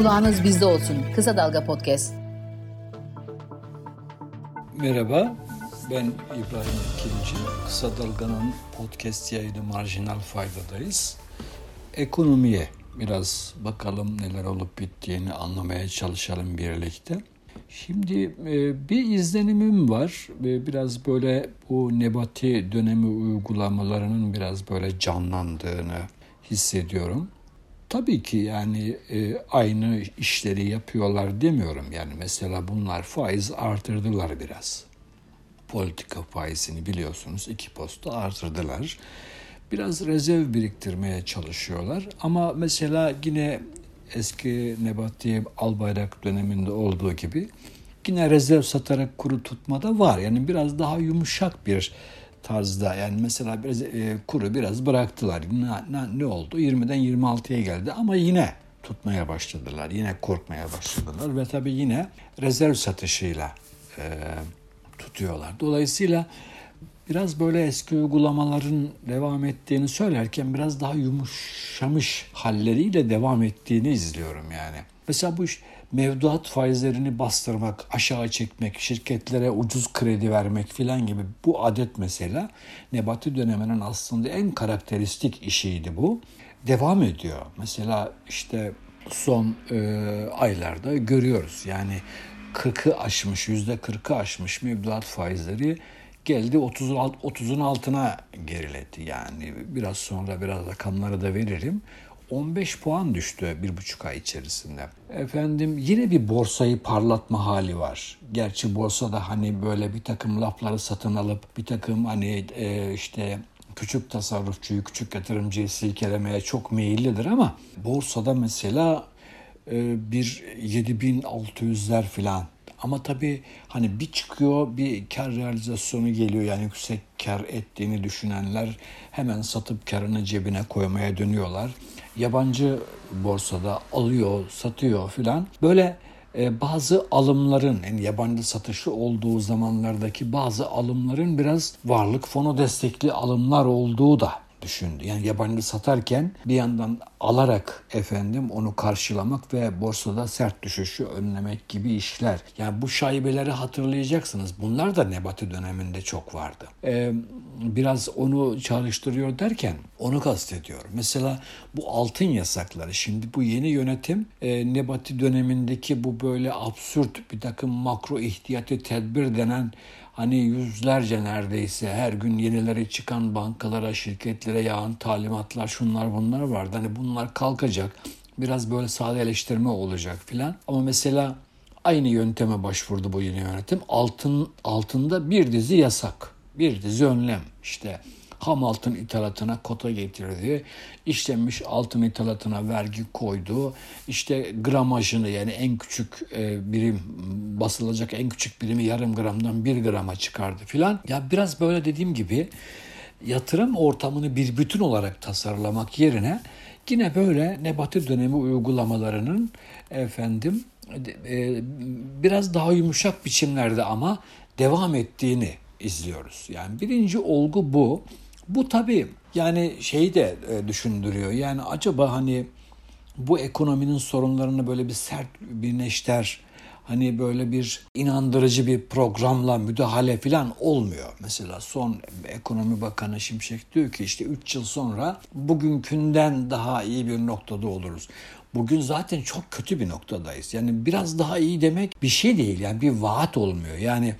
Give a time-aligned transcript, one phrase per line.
[0.00, 0.96] Kulağınız bizde olsun.
[1.14, 2.14] Kısa Dalga Podcast.
[4.80, 5.36] Merhaba,
[5.90, 7.44] ben İbrahim İkinci.
[7.66, 11.16] Kısa Dalga'nın podcast yayını Marjinal Fayda'dayız.
[11.94, 12.68] Ekonomiye
[12.98, 17.18] biraz bakalım neler olup bittiğini anlamaya çalışalım birlikte.
[17.68, 20.28] Şimdi e, bir izlenimim var.
[20.44, 26.00] E, biraz böyle bu nebati dönemi uygulamalarının biraz böyle canlandığını
[26.50, 27.28] hissediyorum.
[27.90, 31.92] Tabii ki yani e, aynı işleri yapıyorlar demiyorum.
[31.92, 34.84] Yani mesela bunlar faiz artırdılar biraz.
[35.68, 38.98] Politika faizini biliyorsunuz iki posta artırdılar.
[39.72, 42.08] Biraz rezerv biriktirmeye çalışıyorlar.
[42.20, 43.60] Ama mesela yine
[44.14, 47.48] eski Nebati Albayrak döneminde olduğu gibi
[48.08, 50.18] yine rezerv satarak kuru tutmada var.
[50.18, 51.92] Yani biraz daha yumuşak bir
[52.42, 55.42] tarzda yani mesela biraz, e, kuru biraz bıraktılar.
[55.52, 56.60] Ne, ne, ne oldu?
[56.60, 58.52] 20'den 26'ya geldi ama yine
[58.82, 59.90] tutmaya başladılar.
[59.90, 62.08] Yine korkmaya başladılar ve tabii yine
[62.42, 63.54] rezerv satışıyla
[63.98, 64.02] e,
[64.98, 65.60] tutuyorlar.
[65.60, 66.26] Dolayısıyla
[67.10, 74.76] biraz böyle eski uygulamaların devam ettiğini söylerken biraz daha yumuşamış halleriyle devam ettiğini izliyorum yani.
[75.08, 75.60] Mesela bu iş
[75.92, 82.50] mevduat faizlerini bastırmak, aşağı çekmek, şirketlere ucuz kredi vermek filan gibi bu adet mesela
[82.92, 86.20] Nebati döneminin aslında en karakteristik işiydi bu.
[86.66, 87.46] Devam ediyor.
[87.56, 88.72] Mesela işte
[89.08, 89.76] son e,
[90.32, 91.62] aylarda görüyoruz.
[91.66, 92.00] Yani
[92.54, 95.78] 40'ı aşmış, yüzde 40'ı aşmış mevduat faizleri
[96.24, 99.02] geldi 30'un 30'un altına geriledi.
[99.02, 101.82] Yani biraz sonra biraz rakamları da veririm.
[102.30, 104.88] 15 puan düştü bir buçuk ay içerisinde.
[105.10, 108.18] Efendim yine bir borsayı parlatma hali var.
[108.32, 113.38] Gerçi borsada hani böyle bir takım lafları satın alıp bir takım hani e, işte
[113.76, 119.04] küçük tasarrufçuyu, küçük yatırımcıyı silkelemeye çok meyillidir ama borsada mesela
[119.70, 122.46] e, bir 7600'ler falan
[122.82, 128.76] ama tabii hani bir çıkıyor bir kar realizasyonu geliyor yani yüksek kar ettiğini düşünenler
[129.10, 131.70] hemen satıp karını cebine koymaya dönüyorlar.
[132.16, 132.78] Yabancı
[133.12, 135.46] borsada alıyor, satıyor filan.
[135.62, 135.96] Böyle
[136.38, 143.64] e, bazı alımların yani yabancı satışı olduğu zamanlardaki bazı alımların biraz varlık fonu destekli alımlar
[143.64, 144.32] olduğu da
[144.62, 145.06] düşündü.
[145.06, 151.92] Yani yabancı satarken bir yandan alarak efendim onu karşılamak ve borsada sert düşüşü önlemek gibi
[151.94, 152.40] işler.
[152.58, 154.54] Yani bu şaibeleri hatırlayacaksınız.
[154.62, 156.68] Bunlar da Nebati döneminde çok vardı.
[156.84, 157.12] Ee,
[157.60, 160.90] biraz onu çalıştırıyor derken onu kastediyorum.
[160.94, 161.42] Mesela
[161.76, 162.94] bu altın yasakları.
[162.94, 169.36] Şimdi bu yeni yönetim e, Nebati dönemindeki bu böyle absürt bir takım makro ihtiyati tedbir
[169.36, 169.72] denen
[170.20, 176.76] hani yüzlerce neredeyse her gün yenileri çıkan bankalara, şirketlere yağan talimatlar, şunlar bunlar vardı.
[176.76, 177.96] Hani bunlar kalkacak.
[178.38, 180.54] Biraz böyle sadeleştirme olacak filan.
[180.68, 181.36] Ama mesela
[181.84, 183.80] aynı yönteme başvurdu bu yeni yönetim.
[183.88, 187.40] Altın altında bir dizi yasak, bir dizi önlem.
[187.62, 188.00] İşte
[188.40, 190.64] ham altın ithalatına kota getirdi.
[191.06, 193.74] İşlenmiş altın ithalatına vergi koydu.
[194.08, 197.00] İşte gramajını yani en küçük e, birim
[197.60, 201.00] basılacak en küçük birimi yarım gramdan bir grama çıkardı filan.
[201.08, 202.48] Ya biraz böyle dediğim gibi
[203.26, 206.40] yatırım ortamını bir bütün olarak tasarlamak yerine
[206.90, 209.50] yine böyle nebati dönemi uygulamalarının
[209.90, 210.64] efendim
[211.28, 211.60] e,
[212.22, 214.18] biraz daha yumuşak biçimlerde ama
[214.58, 216.46] devam ettiğini izliyoruz.
[216.48, 218.02] Yani birinci olgu bu.
[218.54, 221.30] Bu tabii yani şeyi de e, düşündürüyor.
[221.30, 222.46] Yani acaba hani
[223.16, 226.40] bu ekonominin sorunlarını böyle bir sert bir neşter
[226.84, 231.12] hani böyle bir inandırıcı bir programla müdahale falan olmuyor.
[231.20, 231.96] Mesela son
[232.28, 238.08] ekonomi bakanı Şimşek diyor ki işte 3 yıl sonra bugünkünden daha iyi bir noktada oluruz.
[238.54, 240.54] Bugün zaten çok kötü bir noktadayız.
[240.54, 242.60] Yani biraz daha iyi demek bir şey değil.
[242.60, 243.76] Yani bir vaat olmuyor.
[243.76, 244.14] Yani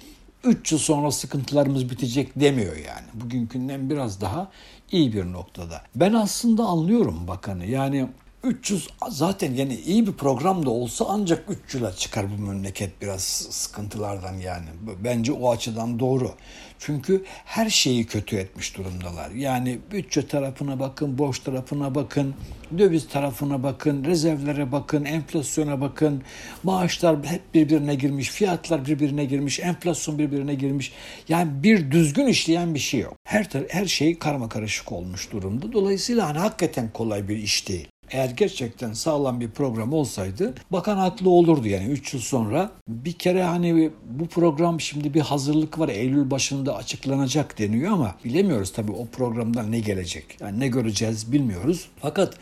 [0.44, 3.06] 3 yıl sonra sıkıntılarımız bitecek demiyor yani.
[3.14, 4.50] Bugünkünden biraz daha
[4.92, 5.82] iyi bir noktada.
[5.94, 7.66] Ben aslında anlıyorum bakanı.
[7.66, 8.08] Yani
[8.44, 13.22] 300 zaten yani iyi bir program da olsa ancak 3 yıla çıkar bu memleket biraz
[13.50, 14.66] sıkıntılardan yani.
[15.04, 16.32] Bence o açıdan doğru.
[16.78, 19.30] Çünkü her şeyi kötü etmiş durumdalar.
[19.30, 22.34] Yani bütçe tarafına bakın, borç tarafına bakın,
[22.78, 26.22] döviz tarafına bakın, rezervlere bakın, enflasyona bakın.
[26.62, 30.92] Maaşlar hep birbirine girmiş, fiyatlar birbirine girmiş, enflasyon birbirine girmiş.
[31.28, 33.16] Yani bir düzgün işleyen bir şey yok.
[33.24, 35.72] Her her şey karma karışık olmuş durumda.
[35.72, 41.30] Dolayısıyla hani hakikaten kolay bir iş değil eğer gerçekten sağlam bir program olsaydı bakan haklı
[41.30, 42.70] olurdu yani 3 yıl sonra.
[42.88, 48.72] Bir kere hani bu program şimdi bir hazırlık var Eylül başında açıklanacak deniyor ama bilemiyoruz
[48.72, 50.36] tabii o programdan ne gelecek.
[50.40, 51.88] Yani ne göreceğiz bilmiyoruz.
[52.00, 52.34] Fakat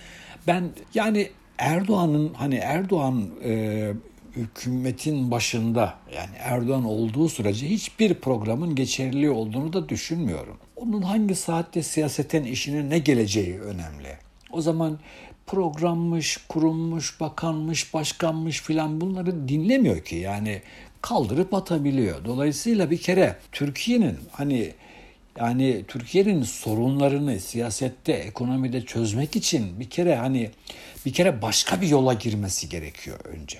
[0.47, 3.93] ben yani Erdoğan'ın hani Erdoğan e,
[4.37, 10.57] hükümetin başında yani Erdoğan olduğu sürece hiçbir programın geçerli olduğunu da düşünmüyorum.
[10.77, 14.09] Onun hangi saatte siyaseten işine ne geleceği önemli.
[14.53, 14.99] O zaman
[15.49, 20.17] programmış, kurulmuş, bakanmış, başkanmış filan bunları dinlemiyor ki.
[20.17, 20.63] Yani
[21.03, 22.25] kaldırıp atabiliyor.
[22.25, 24.73] Dolayısıyla bir kere Türkiye'nin hani
[25.39, 30.51] yani Türkiye'nin sorunlarını siyasette, ekonomide çözmek için bir kere hani
[31.07, 33.59] bir kere başka bir yola girmesi gerekiyor önce.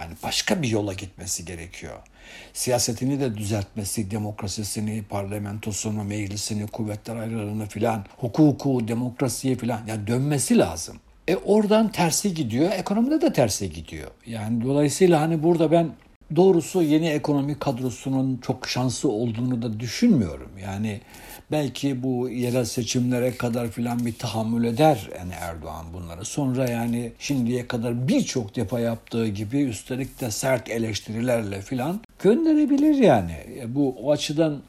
[0.00, 1.98] Yani başka bir yola gitmesi gerekiyor.
[2.52, 10.96] Siyasetini de düzeltmesi, demokrasisini, parlamentosunu, meclisini, kuvvetler ayrılığını filan, hukuku, demokrasiyi filan yani dönmesi lazım.
[11.28, 14.10] E oradan tersi gidiyor, ekonomide de tersi gidiyor.
[14.26, 15.90] Yani dolayısıyla hani burada ben
[16.36, 20.50] doğrusu yeni ekonomi kadrosunun çok şansı olduğunu da düşünmüyorum.
[20.62, 21.00] Yani
[21.52, 26.24] belki bu yerel seçimlere kadar filan bir tahammül eder yani Erdoğan bunları.
[26.24, 33.36] Sonra yani şimdiye kadar birçok defa yaptığı gibi üstelik de sert eleştirilerle filan gönderebilir yani.
[33.60, 34.60] E, bu o açıdan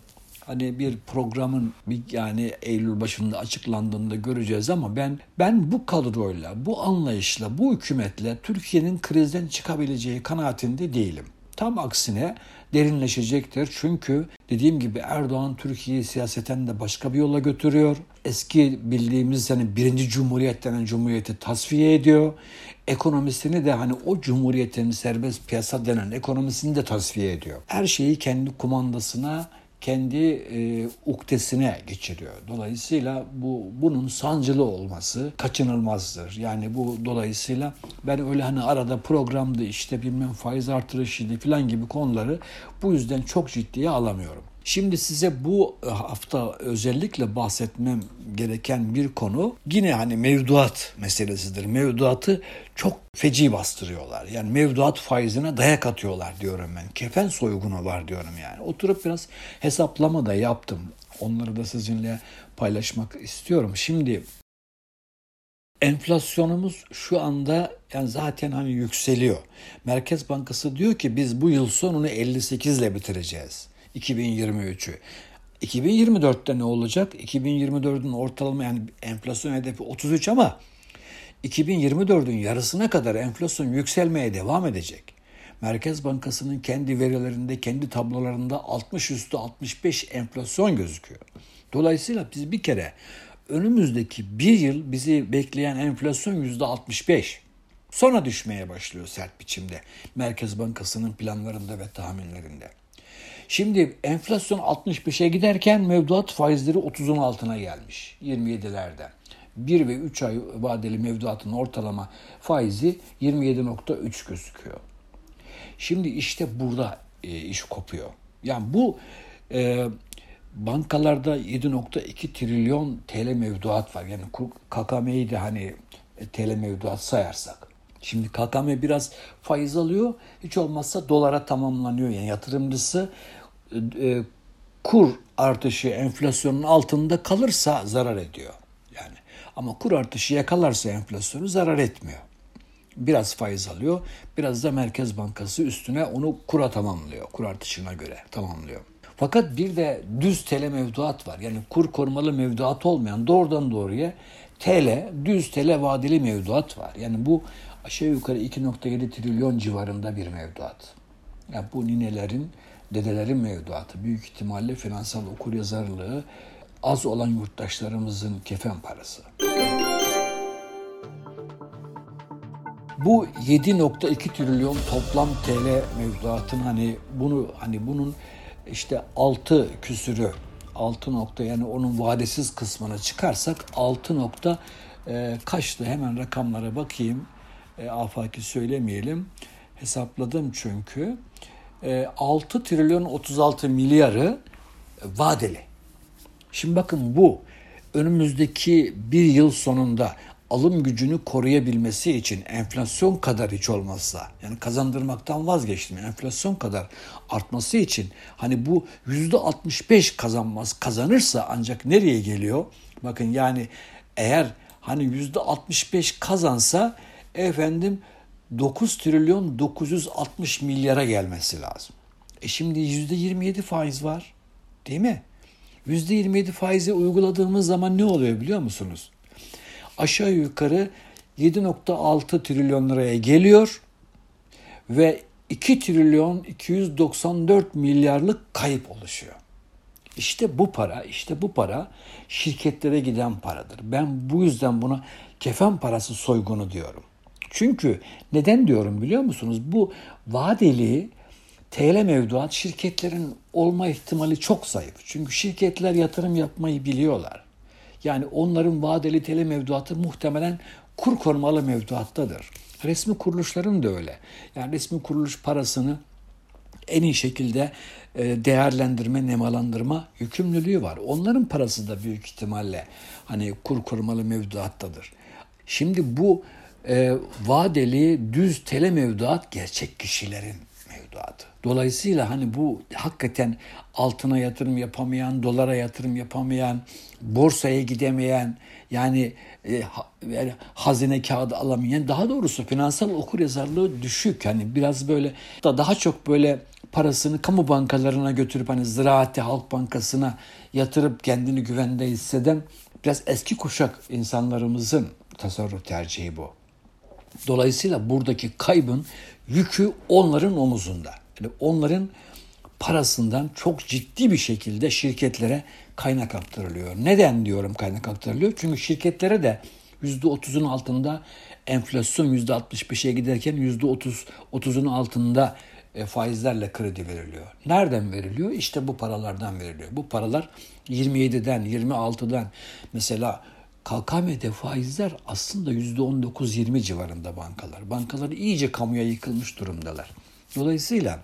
[0.45, 6.81] hani bir programın bir yani Eylül başında açıklandığında göreceğiz ama ben ben bu kadroyla, bu
[6.81, 11.25] anlayışla, bu hükümetle Türkiye'nin krizden çıkabileceği kanaatinde değilim.
[11.55, 12.35] Tam aksine
[12.73, 13.69] derinleşecektir.
[13.79, 17.97] Çünkü dediğim gibi Erdoğan Türkiye'yi siyaseten de başka bir yola götürüyor.
[18.25, 22.33] Eski bildiğimiz hani birinci cumhuriyet denen cumhuriyeti tasfiye ediyor.
[22.87, 27.61] Ekonomisini de hani o cumhuriyetin serbest piyasa denen ekonomisini de tasfiye ediyor.
[27.67, 29.49] Her şeyi kendi kumandasına
[29.81, 32.33] kendi e, uktesine geçiriyor.
[32.47, 36.37] Dolayısıyla bu bunun sancılı olması kaçınılmazdır.
[36.37, 37.73] Yani bu dolayısıyla
[38.03, 42.39] ben öyle hani arada programda işte bilmem faiz artırışıydı falan gibi konuları
[42.81, 44.43] bu yüzden çok ciddiye alamıyorum.
[44.67, 48.03] Şimdi size bu hafta özellikle bahsetmem
[48.35, 51.65] gereken bir konu yine hani mevduat meselesidir.
[51.65, 52.41] Mevduatı
[52.75, 54.27] çok feci bastırıyorlar.
[54.27, 56.87] Yani mevduat faizine dayak atıyorlar diyorum ben.
[56.95, 58.61] Kefen soygunu var diyorum yani.
[58.61, 59.27] Oturup biraz
[59.59, 60.79] hesaplama da yaptım.
[61.19, 62.19] Onları da sizinle
[62.57, 63.71] paylaşmak istiyorum.
[63.75, 64.23] Şimdi
[65.81, 69.37] Enflasyonumuz şu anda yani zaten hani yükseliyor.
[69.85, 73.67] Merkez Bankası diyor ki biz bu yıl sonunu 58 ile bitireceğiz.
[73.95, 74.99] 2023'ü.
[75.61, 77.15] 2024'te ne olacak?
[77.15, 80.59] 2024'ün ortalama yani enflasyon hedefi 33 ama
[81.43, 85.03] 2024'ün yarısına kadar enflasyon yükselmeye devam edecek.
[85.61, 91.21] Merkez Bankası'nın kendi verilerinde, kendi tablolarında 60 üstü 65 enflasyon gözüküyor.
[91.73, 92.93] Dolayısıyla biz bir kere
[93.49, 97.41] önümüzdeki bir yıl bizi bekleyen enflasyon yüzde 65.
[97.91, 99.81] Sonra düşmeye başlıyor sert biçimde
[100.15, 102.69] Merkez Bankası'nın planlarında ve tahminlerinde.
[103.47, 109.09] Şimdi enflasyon 65'e giderken mevduat faizleri 30'un altına gelmiş 27'lerden.
[109.55, 112.09] 1 ve 3 ay vadeli mevduatın ortalama
[112.41, 114.79] faizi 27.3 gözüküyor.
[115.77, 118.09] Şimdi işte burada e, iş kopuyor.
[118.43, 118.97] Yani bu
[119.51, 119.85] e,
[120.55, 124.05] bankalarda 7.2 trilyon TL mevduat var.
[124.05, 124.23] Yani
[124.69, 125.75] KKM'yi de hani
[126.33, 127.74] TL mevduat sayarsak.
[128.05, 129.11] Şimdi KKM biraz
[129.41, 130.13] faiz alıyor.
[130.43, 132.09] Hiç olmazsa dolara tamamlanıyor.
[132.09, 133.09] Yani yatırımcısı
[134.01, 134.23] e,
[134.83, 138.53] kur artışı enflasyonun altında kalırsa zarar ediyor.
[138.95, 139.15] Yani
[139.55, 142.19] ama kur artışı yakalarsa enflasyonu zarar etmiyor.
[142.97, 144.01] Biraz faiz alıyor,
[144.37, 147.25] biraz da Merkez Bankası üstüne onu kura tamamlıyor.
[147.25, 148.81] Kur artışına göre tamamlıyor.
[149.17, 151.39] Fakat bir de düz TL mevduat var.
[151.39, 154.13] Yani kur korumalı mevduat olmayan doğrudan doğruya
[154.59, 156.93] TL, düz TL vadeli mevduat var.
[156.99, 157.43] Yani bu
[157.85, 160.93] aşağı yukarı 2.7 trilyon civarında bir mevduat.
[161.53, 162.51] Yani bu ninelerin,
[162.93, 164.03] dedelerin mevduatı.
[164.03, 166.23] Büyük ihtimalle finansal okuryazarlığı
[166.83, 169.21] az olan yurttaşlarımızın kefen parası.
[172.97, 178.15] Bu 7.2 trilyon toplam TL mevduatın hani bunu hani bunun
[178.71, 180.31] işte 6 küsürü
[180.75, 184.59] 6 nokta yani onun vadesiz kısmını çıkarsak 6 nokta
[185.07, 187.27] e, kaçtı hemen rakamlara bakayım
[187.77, 189.29] e, afaki söylemeyelim
[189.75, 191.17] hesapladım çünkü
[191.83, 194.37] e, 6 trilyon 36 milyarı
[195.03, 195.59] vadeli.
[196.51, 197.41] Şimdi bakın bu
[197.93, 200.15] önümüzdeki bir yıl sonunda
[200.49, 206.87] alım gücünü koruyabilmesi için enflasyon kadar hiç olmazsa yani kazandırmaktan vazgeçtim enflasyon kadar
[207.29, 212.65] artması için hani bu yüzde 65 kazanmaz kazanırsa ancak nereye geliyor?
[213.03, 213.67] Bakın yani
[214.17, 214.47] eğer
[214.81, 216.95] hani yüzde 65 kazansa
[217.41, 218.01] efendim
[218.59, 221.95] 9 trilyon 960 milyara gelmesi lazım.
[222.41, 224.33] E şimdi yüzde 27 faiz var
[224.87, 225.21] değil mi?
[225.87, 229.11] %27 faizi uyguladığımız zaman ne oluyor biliyor musunuz?
[229.97, 230.89] aşağı yukarı
[231.39, 233.81] 7.6 trilyon liraya geliyor
[234.89, 239.35] ve 2 trilyon 294 milyarlık kayıp oluşuyor.
[240.17, 241.91] İşte bu para, işte bu para
[242.29, 243.79] şirketlere giden paradır.
[243.83, 245.05] Ben bu yüzden buna
[245.39, 247.03] kefen parası soygunu diyorum.
[247.55, 247.99] Çünkü
[248.33, 249.61] neden diyorum biliyor musunuz?
[249.65, 249.93] Bu
[250.27, 251.09] vadeli
[251.71, 254.93] TL mevduat şirketlerin olma ihtimali çok zayıf.
[255.05, 257.43] Çünkü şirketler yatırım yapmayı biliyorlar.
[258.03, 260.59] Yani onların vadeli TL mevduatı muhtemelen
[260.97, 262.49] kur korumalı mevduattadır.
[262.85, 264.19] Resmi kuruluşların da öyle.
[264.55, 265.97] Yani resmi kuruluş parasını
[266.87, 267.71] en iyi şekilde
[268.15, 270.97] e, değerlendirme, nemalandırma yükümlülüğü var.
[270.97, 272.87] Onların parası da büyük ihtimalle
[273.25, 275.13] hani kur korumalı mevduattadır.
[275.65, 276.43] Şimdi bu
[276.87, 277.13] e,
[277.45, 280.55] vadeli düz tele mevduat gerçek kişilerin
[280.89, 281.45] mevduatı.
[281.63, 283.57] Dolayısıyla hani bu hakikaten
[283.93, 286.81] altına yatırım yapamayan, dolara yatırım yapamayan,
[287.21, 288.57] borsaya gidemeyen,
[288.91, 289.33] yani,
[289.65, 294.45] e, ha, yani hazine kağıdı alamayan, daha doğrusu finansal okuryazarlığı düşük.
[294.45, 296.59] Hani biraz böyle da daha çok böyle
[296.91, 300.37] parasını kamu bankalarına götürüp hani Ziraati Halk Bankası'na
[300.73, 302.63] yatırıp kendini güvende hisseden
[303.05, 306.64] biraz eski kuşak insanlarımızın tasarruf tercihi bu.
[307.47, 309.05] Dolayısıyla buradaki kaybın
[309.47, 311.11] yükü onların omuzunda.
[311.41, 312.09] Yani onların
[312.79, 315.63] parasından çok ciddi bir şekilde şirketlere
[315.95, 316.95] kaynak aktarılıyor.
[316.95, 318.53] Neden diyorum kaynak aktarılıyor?
[318.55, 319.61] Çünkü şirketlere de
[320.03, 321.21] %30'un altında
[321.67, 324.13] enflasyon %65'e giderken %30
[324.53, 325.55] 30'un altında
[325.95, 327.45] e, faizlerle kredi veriliyor.
[327.65, 328.51] Nereden veriliyor?
[328.51, 329.89] İşte bu paralardan veriliyor.
[329.91, 330.49] Bu paralar
[330.89, 332.47] 27'den, 26'dan
[332.93, 333.43] mesela
[333.85, 337.89] KKM'de faizler aslında %19-20 civarında bankalar.
[337.89, 340.09] Bankalar iyice kamuya yıkılmış durumdalar.
[340.55, 341.19] Dolayısıyla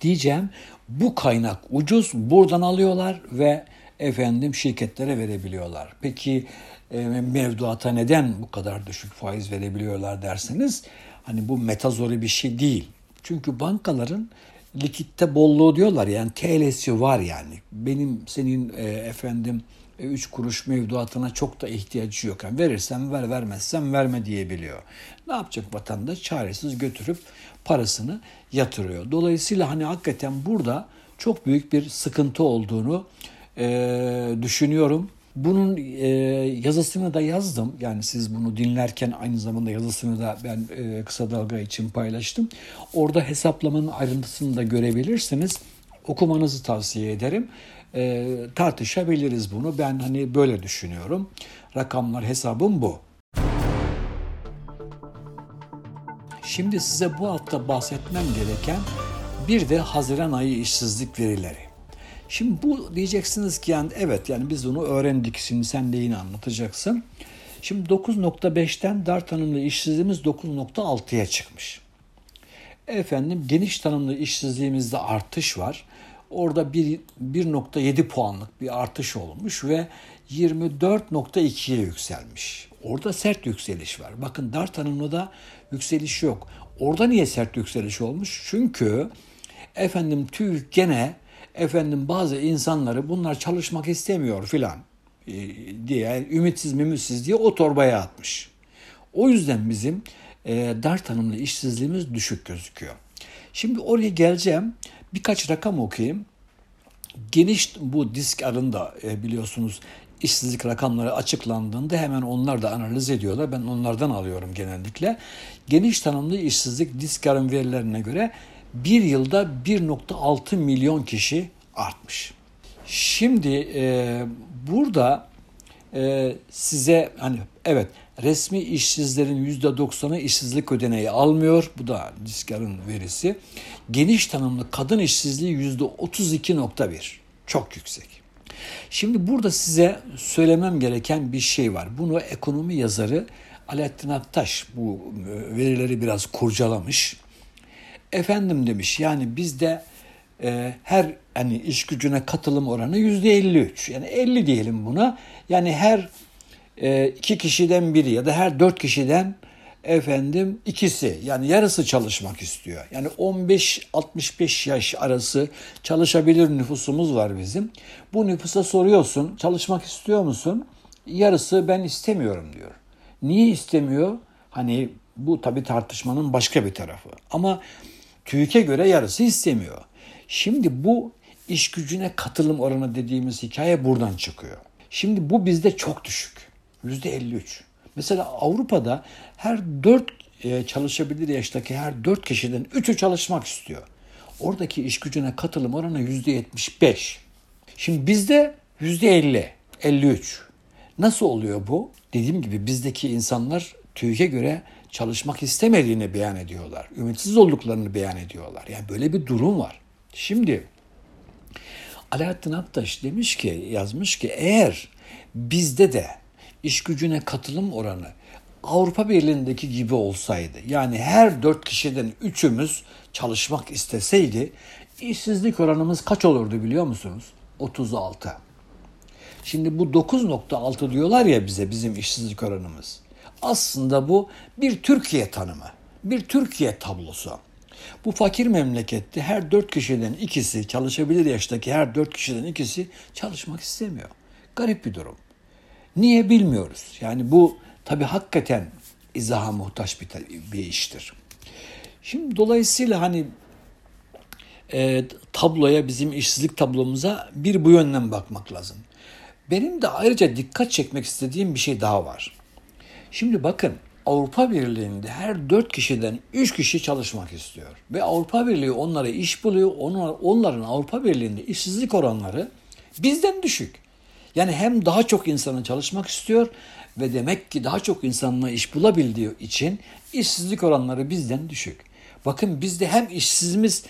[0.00, 0.50] diyeceğim
[0.88, 3.64] bu kaynak ucuz buradan alıyorlar ve
[3.98, 5.92] efendim şirketlere verebiliyorlar.
[6.00, 6.46] Peki
[6.90, 10.82] e, mevduata neden bu kadar düşük faiz verebiliyorlar derseniz
[11.22, 12.88] hani bu metazori bir şey değil.
[13.22, 14.30] Çünkü bankaların
[14.82, 17.54] likitte bolluğu diyorlar yani TL'si var yani.
[17.72, 19.62] Benim senin e, efendim
[20.02, 22.44] 3 e, kuruş mevduatına çok da ihtiyacı yok.
[22.44, 24.82] Yani verirsem ver vermezsem verme diyebiliyor.
[25.26, 26.22] Ne yapacak vatandaş?
[26.22, 27.18] Çaresiz götürüp
[27.64, 28.20] parasını
[28.52, 29.10] yatırıyor.
[29.10, 30.88] Dolayısıyla hani hakikaten burada
[31.18, 33.06] çok büyük bir sıkıntı olduğunu
[33.58, 35.10] e, düşünüyorum.
[35.36, 36.08] Bunun e,
[36.64, 37.76] yazısını da yazdım.
[37.80, 42.48] Yani siz bunu dinlerken aynı zamanda yazısını da ben e, kısa dalga için paylaştım.
[42.94, 45.58] Orada hesaplamanın ayrıntısını da görebilirsiniz.
[46.06, 47.48] Okumanızı tavsiye ederim.
[47.94, 49.78] E, tartışabiliriz bunu.
[49.78, 51.30] Ben hani böyle düşünüyorum.
[51.76, 52.98] Rakamlar hesabım bu.
[56.44, 58.80] Şimdi size bu hafta bahsetmem gereken
[59.48, 61.70] bir de Haziran ayı işsizlik verileri.
[62.28, 67.04] Şimdi bu diyeceksiniz ki yani evet yani biz bunu öğrendik şimdi sen de yine anlatacaksın.
[67.62, 71.80] Şimdi 9.5'ten dar tanımlı işsizliğimiz 9.6'ya çıkmış.
[72.88, 75.84] Efendim geniş tanımlı işsizliğimizde artış var.
[76.30, 79.88] Orada 1.7 puanlık bir artış olmuş ve
[80.30, 82.68] 24.2'ye yükselmiş.
[82.82, 84.22] Orada sert yükseliş var.
[84.22, 85.32] Bakın dar tanımlıda
[85.72, 86.48] yükseliş yok.
[86.80, 88.42] Orada niye sert yükseliş olmuş?
[88.46, 89.10] Çünkü
[89.76, 91.14] efendim TÜİK gene
[91.54, 94.78] efendim bazı insanları bunlar çalışmak istemiyor filan
[95.26, 95.32] e,
[95.88, 98.50] diye ümitsiz mimitsiz diye o torbaya atmış.
[99.12, 100.02] O yüzden bizim
[100.46, 102.94] e, dar tanımlı işsizliğimiz düşük gözüküyor.
[103.52, 104.74] Şimdi oraya geleceğim.
[105.14, 106.24] Birkaç rakam okuyayım.
[107.32, 109.80] Geniş bu disk arında e, biliyorsunuz
[110.22, 113.52] işsizlik rakamları açıklandığında hemen onlar da analiz ediyorlar.
[113.52, 115.18] Ben onlardan alıyorum genellikle.
[115.68, 118.30] Geniş tanımlı işsizlik disk arın verilerine göre
[118.74, 122.34] bir yılda 1.6 milyon kişi artmış.
[122.86, 124.22] Şimdi e,
[124.70, 125.28] burada
[125.94, 127.88] e, size hani evet
[128.22, 131.70] resmi işsizlerin %90'ı işsizlik ödeneği almıyor.
[131.78, 133.36] Bu da Diskar'ın verisi.
[133.90, 137.12] Geniş tanımlı kadın işsizliği %32.1.
[137.46, 138.20] Çok yüksek.
[138.90, 141.88] Şimdi burada size söylemem gereken bir şey var.
[141.98, 143.26] Bunu ekonomi yazarı
[143.68, 147.16] Alaaddin Aktaş bu e, verileri biraz kurcalamış.
[148.12, 149.82] Efendim demiş yani bizde
[150.42, 153.88] e, her hani iş gücüne katılım oranı yüzde 53.
[153.88, 155.18] Yani 50 diyelim buna.
[155.48, 156.08] Yani her
[157.16, 159.34] iki kişiden biri ya da her dört kişiden
[159.84, 162.86] efendim ikisi yani yarısı çalışmak istiyor.
[162.90, 165.48] Yani 15-65 yaş arası
[165.82, 167.70] çalışabilir nüfusumuz var bizim.
[168.14, 170.66] Bu nüfusa soruyorsun çalışmak istiyor musun?
[171.06, 172.70] Yarısı ben istemiyorum diyor.
[173.22, 174.18] Niye istemiyor?
[174.50, 177.08] Hani bu tabii tartışmanın başka bir tarafı.
[177.30, 177.60] Ama
[178.24, 179.84] TÜİK'e göre yarısı istemiyor.
[180.28, 181.12] Şimdi bu
[181.48, 184.56] iş gücüne katılım oranı dediğimiz hikaye buradan çıkıyor.
[184.90, 186.49] Şimdi bu bizde çok düşük.
[186.84, 187.64] Yüzde 53.
[187.96, 189.04] Mesela Avrupa'da
[189.36, 190.10] her dört
[190.44, 193.82] e, çalışabilir yaştaki her dört kişiden üçü çalışmak istiyor.
[194.40, 197.18] Oradaki iş gücüne katılım oranı yüzde yetmiş beş.
[197.76, 199.50] Şimdi bizde yüzde elli,
[199.82, 200.42] elli üç.
[200.98, 201.90] Nasıl oluyor bu?
[202.14, 206.88] Dediğim gibi bizdeki insanlar TÜİK'e göre çalışmak istemediğini beyan ediyorlar.
[206.96, 208.64] Ümitsiz olduklarını beyan ediyorlar.
[208.68, 209.80] Yani böyle bir durum var.
[210.14, 210.66] Şimdi
[212.10, 214.88] Alaaddin Aktaş demiş ki, yazmış ki eğer
[215.34, 216.06] bizde de
[216.62, 218.06] iş gücüne katılım oranı
[218.62, 224.52] Avrupa Birliği'ndeki gibi olsaydı, yani her dört kişiden üçümüz çalışmak isteseydi,
[225.00, 227.24] işsizlik oranımız kaç olurdu biliyor musunuz?
[227.58, 228.36] 36.
[229.44, 233.00] Şimdi bu 9.6 diyorlar ya bize bizim işsizlik oranımız.
[233.42, 235.70] Aslında bu bir Türkiye tanımı,
[236.04, 237.38] bir Türkiye tablosu.
[238.04, 244.08] Bu fakir memlekette her dört kişiden ikisi, çalışabilir yaştaki her dört kişiden ikisi çalışmak istemiyor.
[244.56, 245.16] Garip bir durum.
[245.96, 246.98] Niye bilmiyoruz.
[247.00, 248.66] Yani bu tabi hakikaten
[249.14, 250.08] izaha muhtaç bir,
[250.52, 251.12] bir iştir.
[252.02, 253.26] Şimdi dolayısıyla hani
[254.72, 258.76] e, tabloya, bizim işsizlik tablomuza bir bu yönden bakmak lazım.
[259.50, 262.32] Benim de ayrıca dikkat çekmek istediğim bir şey daha var.
[263.10, 263.74] Şimdi bakın
[264.06, 267.68] Avrupa Birliği'nde her dört kişiden üç kişi çalışmak istiyor.
[267.90, 269.72] Ve Avrupa Birliği onlara iş buluyor.
[269.78, 272.50] Onlar, onların Avrupa Birliği'nde işsizlik oranları
[272.98, 273.89] bizden düşük.
[274.34, 276.48] Yani hem daha çok insanın çalışmak istiyor
[276.96, 279.78] ve demek ki daha çok insanla iş bulabildiği için
[280.12, 281.90] işsizlik oranları bizden düşük.
[282.26, 283.84] Bakın bizde hem işsizimiz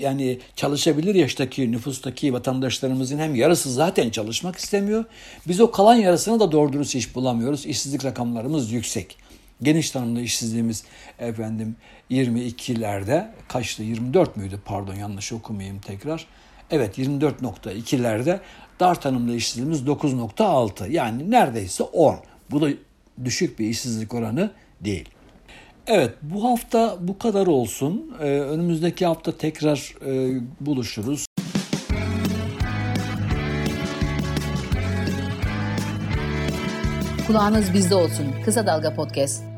[0.00, 5.04] yani çalışabilir yaştaki nüfustaki vatandaşlarımızın hem yarısı zaten çalışmak istemiyor.
[5.48, 7.66] Biz o kalan yarısına da doğru dürüst iş bulamıyoruz.
[7.66, 9.16] İşsizlik rakamlarımız yüksek.
[9.62, 10.84] Geniş tanımlı işsizliğimiz
[11.18, 11.76] efendim
[12.10, 16.26] 22'lerde kaçtı 24 müydü pardon yanlış okumayayım tekrar.
[16.70, 18.40] Evet 24.2'lerde
[18.80, 22.16] dar tanımlı işsizliğimiz 9.6 yani neredeyse 10.
[22.50, 22.68] Bu da
[23.24, 25.08] düşük bir işsizlik oranı değil.
[25.86, 28.14] Evet bu hafta bu kadar olsun.
[28.20, 31.26] Ee, önümüzdeki hafta tekrar e, buluşuruz.
[37.26, 38.26] Kulağınız bizde olsun.
[38.44, 39.57] Kısa Dalga Podcast.